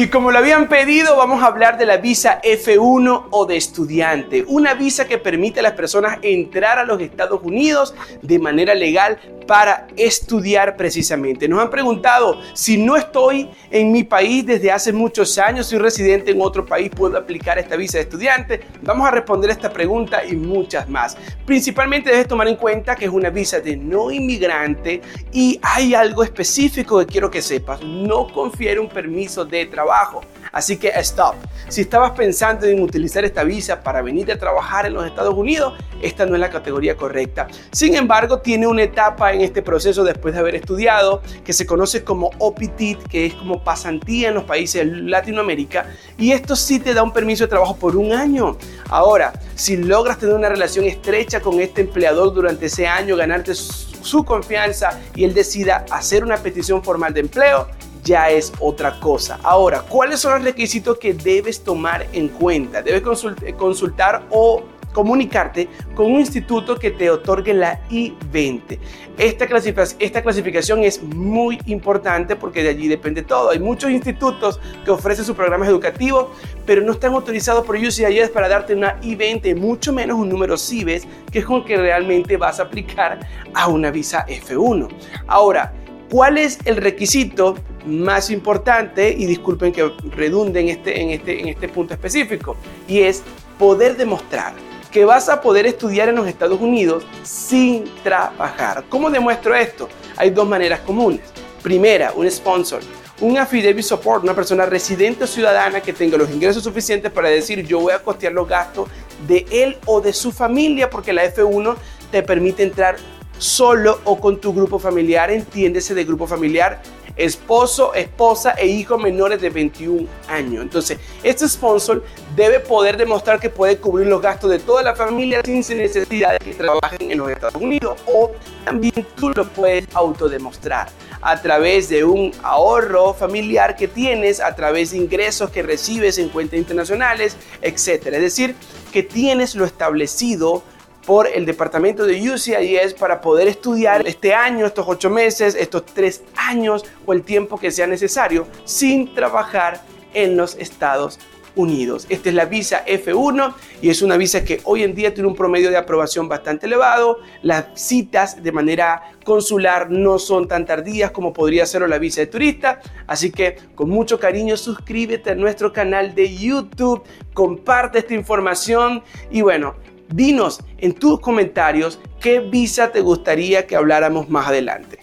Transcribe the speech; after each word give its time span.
Y 0.00 0.08
como 0.08 0.30
lo 0.30 0.38
habían 0.38 0.66
pedido, 0.66 1.14
vamos 1.14 1.42
a 1.42 1.46
hablar 1.48 1.76
de 1.76 1.84
la 1.84 1.98
visa 1.98 2.40
F1 2.40 3.26
o 3.28 3.44
de 3.44 3.58
estudiante, 3.58 4.46
una 4.48 4.72
visa 4.72 5.06
que 5.06 5.18
permite 5.18 5.60
a 5.60 5.62
las 5.62 5.74
personas 5.74 6.18
entrar 6.22 6.78
a 6.78 6.86
los 6.86 7.02
Estados 7.02 7.42
Unidos 7.42 7.94
de 8.22 8.38
manera 8.38 8.74
legal 8.74 9.18
para 9.50 9.88
estudiar 9.96 10.76
precisamente. 10.76 11.48
Nos 11.48 11.60
han 11.60 11.70
preguntado 11.70 12.40
si 12.54 12.78
no 12.78 12.94
estoy 12.94 13.50
en 13.68 13.90
mi 13.90 14.04
país 14.04 14.46
desde 14.46 14.70
hace 14.70 14.92
muchos 14.92 15.36
años, 15.38 15.66
soy 15.66 15.80
residente 15.80 16.30
en 16.30 16.40
otro 16.40 16.64
país, 16.64 16.88
¿puedo 16.94 17.18
aplicar 17.18 17.58
esta 17.58 17.74
visa 17.74 17.98
de 17.98 18.04
estudiante? 18.04 18.60
Vamos 18.82 19.08
a 19.08 19.10
responder 19.10 19.50
esta 19.50 19.72
pregunta 19.72 20.24
y 20.24 20.36
muchas 20.36 20.88
más. 20.88 21.16
Principalmente 21.44 22.10
debes 22.10 22.28
tomar 22.28 22.46
en 22.46 22.54
cuenta 22.54 22.94
que 22.94 23.06
es 23.06 23.10
una 23.10 23.30
visa 23.30 23.58
de 23.58 23.76
no 23.76 24.12
inmigrante 24.12 25.02
y 25.32 25.58
hay 25.64 25.94
algo 25.94 26.22
específico 26.22 27.00
que 27.00 27.06
quiero 27.06 27.28
que 27.28 27.42
sepas, 27.42 27.82
no 27.82 28.28
confiere 28.32 28.78
un 28.78 28.88
permiso 28.88 29.44
de 29.44 29.66
trabajo. 29.66 30.20
Así 30.52 30.76
que 30.76 30.88
stop. 31.00 31.34
Si 31.68 31.82
estabas 31.82 32.12
pensando 32.12 32.66
en 32.66 32.82
utilizar 32.82 33.24
esta 33.24 33.44
visa 33.44 33.82
para 33.82 34.02
venir 34.02 34.30
a 34.32 34.38
trabajar 34.38 34.86
en 34.86 34.94
los 34.94 35.06
Estados 35.06 35.34
Unidos, 35.34 35.74
esta 36.02 36.26
no 36.26 36.34
es 36.34 36.40
la 36.40 36.50
categoría 36.50 36.96
correcta. 36.96 37.46
Sin 37.70 37.94
embargo, 37.94 38.40
tiene 38.40 38.66
una 38.66 38.82
etapa 38.82 39.32
en 39.32 39.42
este 39.42 39.62
proceso 39.62 40.02
después 40.02 40.34
de 40.34 40.40
haber 40.40 40.56
estudiado 40.56 41.22
que 41.44 41.52
se 41.52 41.66
conoce 41.66 42.02
como 42.02 42.30
OPT, 42.38 43.08
que 43.08 43.26
es 43.26 43.34
como 43.34 43.62
pasantía 43.62 44.28
en 44.28 44.34
los 44.34 44.44
países 44.44 44.84
de 44.84 44.96
Latinoamérica, 45.02 45.86
y 46.18 46.32
esto 46.32 46.56
sí 46.56 46.80
te 46.80 46.94
da 46.94 47.02
un 47.02 47.12
permiso 47.12 47.44
de 47.44 47.48
trabajo 47.48 47.76
por 47.76 47.96
un 47.96 48.12
año. 48.12 48.56
Ahora, 48.88 49.32
si 49.54 49.76
logras 49.76 50.18
tener 50.18 50.34
una 50.34 50.48
relación 50.48 50.86
estrecha 50.86 51.40
con 51.40 51.60
este 51.60 51.82
empleador 51.82 52.32
durante 52.32 52.66
ese 52.66 52.86
año, 52.86 53.16
ganarte 53.16 53.54
su 53.54 54.24
confianza 54.24 54.98
y 55.14 55.24
él 55.24 55.34
decida 55.34 55.84
hacer 55.90 56.24
una 56.24 56.38
petición 56.38 56.82
formal 56.82 57.12
de 57.12 57.20
empleo, 57.20 57.68
ya 58.04 58.30
es 58.30 58.52
otra 58.60 58.98
cosa. 59.00 59.38
Ahora, 59.42 59.82
¿cuáles 59.82 60.20
son 60.20 60.34
los 60.34 60.44
requisitos 60.44 60.98
que 60.98 61.14
debes 61.14 61.62
tomar 61.62 62.06
en 62.12 62.28
cuenta? 62.28 62.82
Debes 62.82 63.02
consultar 63.56 64.26
o 64.30 64.62
comunicarte 64.92 65.68
con 65.94 66.06
un 66.06 66.20
instituto 66.20 66.78
que 66.78 66.90
te 66.90 67.10
otorgue 67.10 67.54
la 67.54 67.80
I-20. 67.90 68.78
Esta, 69.18 69.46
esta 69.98 70.22
clasificación 70.22 70.82
es 70.82 71.02
muy 71.02 71.58
importante 71.66 72.36
porque 72.36 72.62
de 72.62 72.70
allí 72.70 72.88
depende 72.88 73.22
todo. 73.22 73.50
Hay 73.50 73.58
muchos 73.58 73.90
institutos 73.90 74.60
que 74.84 74.90
ofrecen 74.90 75.24
sus 75.24 75.36
programas 75.36 75.68
educativos, 75.68 76.28
pero 76.66 76.82
no 76.82 76.92
están 76.92 77.12
autorizados 77.12 77.64
por 77.64 77.76
UCIS 77.76 78.30
para 78.30 78.48
darte 78.48 78.74
una 78.74 78.98
I-20, 79.02 79.56
mucho 79.56 79.92
menos 79.92 80.18
un 80.18 80.28
número 80.28 80.56
CIBES, 80.56 81.06
que 81.30 81.40
es 81.40 81.44
con 81.44 81.64
que 81.64 81.76
realmente 81.76 82.36
vas 82.36 82.60
a 82.60 82.64
aplicar 82.64 83.20
a 83.54 83.68
una 83.68 83.90
visa 83.90 84.26
F1. 84.26 84.88
Ahora, 85.26 85.72
¿cuál 86.10 86.38
es 86.38 86.58
el 86.64 86.76
requisito 86.76 87.56
más 87.86 88.30
importante, 88.30 89.10
y 89.10 89.26
disculpen 89.26 89.72
que 89.72 89.90
redunde 90.10 90.60
en 90.60 90.68
este, 90.68 91.00
en 91.00 91.10
este, 91.10 91.40
en 91.40 91.48
este 91.48 91.68
punto 91.68 91.94
específico, 91.94 92.56
y 92.86 93.00
es 93.00 93.22
poder 93.58 93.96
demostrar 93.96 94.54
que 94.90 95.04
vas 95.04 95.28
a 95.28 95.40
poder 95.40 95.66
estudiar 95.66 96.08
en 96.08 96.16
los 96.16 96.26
Estados 96.26 96.60
Unidos 96.60 97.04
sin 97.22 97.84
trabajar. 98.02 98.84
¿Cómo 98.88 99.10
demuestro 99.10 99.54
esto? 99.54 99.88
Hay 100.16 100.30
dos 100.30 100.48
maneras 100.48 100.80
comunes. 100.80 101.20
Primera, 101.62 102.12
un 102.12 102.28
sponsor. 102.30 102.80
Un 103.20 103.36
affidavit 103.36 103.84
support, 103.84 104.24
una 104.24 104.34
persona 104.34 104.64
residente 104.64 105.24
o 105.24 105.26
ciudadana 105.26 105.82
que 105.82 105.92
tenga 105.92 106.16
los 106.16 106.30
ingresos 106.30 106.64
suficientes 106.64 107.12
para 107.12 107.28
decir 107.28 107.66
yo 107.66 107.80
voy 107.80 107.92
a 107.92 108.02
costear 108.02 108.32
los 108.32 108.48
gastos 108.48 108.88
de 109.28 109.46
él 109.50 109.76
o 109.84 110.00
de 110.00 110.14
su 110.14 110.32
familia 110.32 110.88
porque 110.88 111.12
la 111.12 111.26
F1 111.26 111.76
te 112.10 112.22
permite 112.22 112.62
entrar 112.62 112.96
solo 113.40 114.00
o 114.04 114.20
con 114.20 114.38
tu 114.38 114.52
grupo 114.52 114.78
familiar, 114.78 115.30
entiéndese 115.30 115.94
de 115.94 116.04
grupo 116.04 116.26
familiar, 116.26 116.82
esposo, 117.16 117.94
esposa 117.94 118.52
e 118.52 118.66
hijos 118.66 119.00
menores 119.00 119.40
de 119.40 119.48
21 119.48 120.06
años. 120.28 120.62
Entonces, 120.62 120.98
este 121.22 121.48
sponsor 121.48 122.04
debe 122.36 122.60
poder 122.60 122.98
demostrar 122.98 123.40
que 123.40 123.48
puede 123.48 123.78
cubrir 123.78 124.08
los 124.08 124.20
gastos 124.20 124.50
de 124.50 124.58
toda 124.58 124.82
la 124.82 124.94
familia 124.94 125.40
sin 125.42 125.78
necesidad 125.78 126.32
de 126.32 126.38
que 126.38 126.52
trabajen 126.52 127.10
en 127.10 127.16
los 127.16 127.30
Estados 127.30 127.60
Unidos 127.60 127.98
o 128.06 128.30
también 128.64 129.06
tú 129.16 129.30
lo 129.30 129.48
puedes 129.48 129.86
autodemostrar 129.94 130.88
a 131.22 131.40
través 131.40 131.88
de 131.88 132.04
un 132.04 132.32
ahorro 132.42 133.14
familiar 133.14 133.74
que 133.74 133.88
tienes, 133.88 134.40
a 134.40 134.54
través 134.54 134.90
de 134.90 134.98
ingresos 134.98 135.50
que 135.50 135.62
recibes 135.62 136.18
en 136.18 136.28
cuentas 136.28 136.58
internacionales, 136.58 137.36
etc. 137.62 138.06
Es 138.06 138.22
decir, 138.22 138.54
que 138.92 139.02
tienes 139.02 139.54
lo 139.54 139.64
establecido 139.64 140.62
por 141.06 141.26
el 141.26 141.46
departamento 141.46 142.04
de 142.04 142.30
UCIS 142.30 142.94
para 142.94 143.20
poder 143.20 143.48
estudiar 143.48 144.06
este 144.06 144.34
año, 144.34 144.66
estos 144.66 144.86
ocho 144.88 145.10
meses, 145.10 145.54
estos 145.54 145.86
tres 145.86 146.22
años 146.36 146.84
o 147.06 147.12
el 147.12 147.22
tiempo 147.22 147.58
que 147.58 147.70
sea 147.70 147.86
necesario 147.86 148.46
sin 148.64 149.14
trabajar 149.14 149.80
en 150.14 150.36
los 150.36 150.56
Estados 150.56 151.18
Unidos. 151.56 152.06
Esta 152.08 152.28
es 152.28 152.34
la 152.34 152.44
visa 152.44 152.84
F1 152.86 153.54
y 153.82 153.90
es 153.90 154.02
una 154.02 154.16
visa 154.16 154.44
que 154.44 154.60
hoy 154.64 154.84
en 154.84 154.94
día 154.94 155.12
tiene 155.12 155.28
un 155.28 155.34
promedio 155.34 155.70
de 155.70 155.76
aprobación 155.76 156.28
bastante 156.28 156.66
elevado. 156.66 157.18
Las 157.42 157.66
citas 157.74 158.42
de 158.42 158.52
manera 158.52 159.02
consular 159.24 159.90
no 159.90 160.18
son 160.18 160.46
tan 160.46 160.64
tardías 160.64 161.10
como 161.10 161.32
podría 161.32 161.66
serlo 161.66 161.86
la 161.88 161.98
visa 161.98 162.20
de 162.20 162.28
turista. 162.28 162.80
Así 163.06 163.32
que 163.32 163.56
con 163.74 163.90
mucho 163.90 164.20
cariño 164.20 164.56
suscríbete 164.56 165.30
a 165.30 165.34
nuestro 165.34 165.72
canal 165.72 166.14
de 166.14 166.34
YouTube, 166.36 167.02
comparte 167.34 167.98
esta 167.98 168.14
información 168.14 169.02
y 169.30 169.42
bueno, 169.42 169.74
Dinos 170.12 170.60
en 170.78 170.92
tus 170.92 171.20
comentarios 171.20 172.00
qué 172.20 172.40
visa 172.40 172.90
te 172.90 173.00
gustaría 173.00 173.66
que 173.66 173.76
habláramos 173.76 174.28
más 174.28 174.48
adelante. 174.48 174.98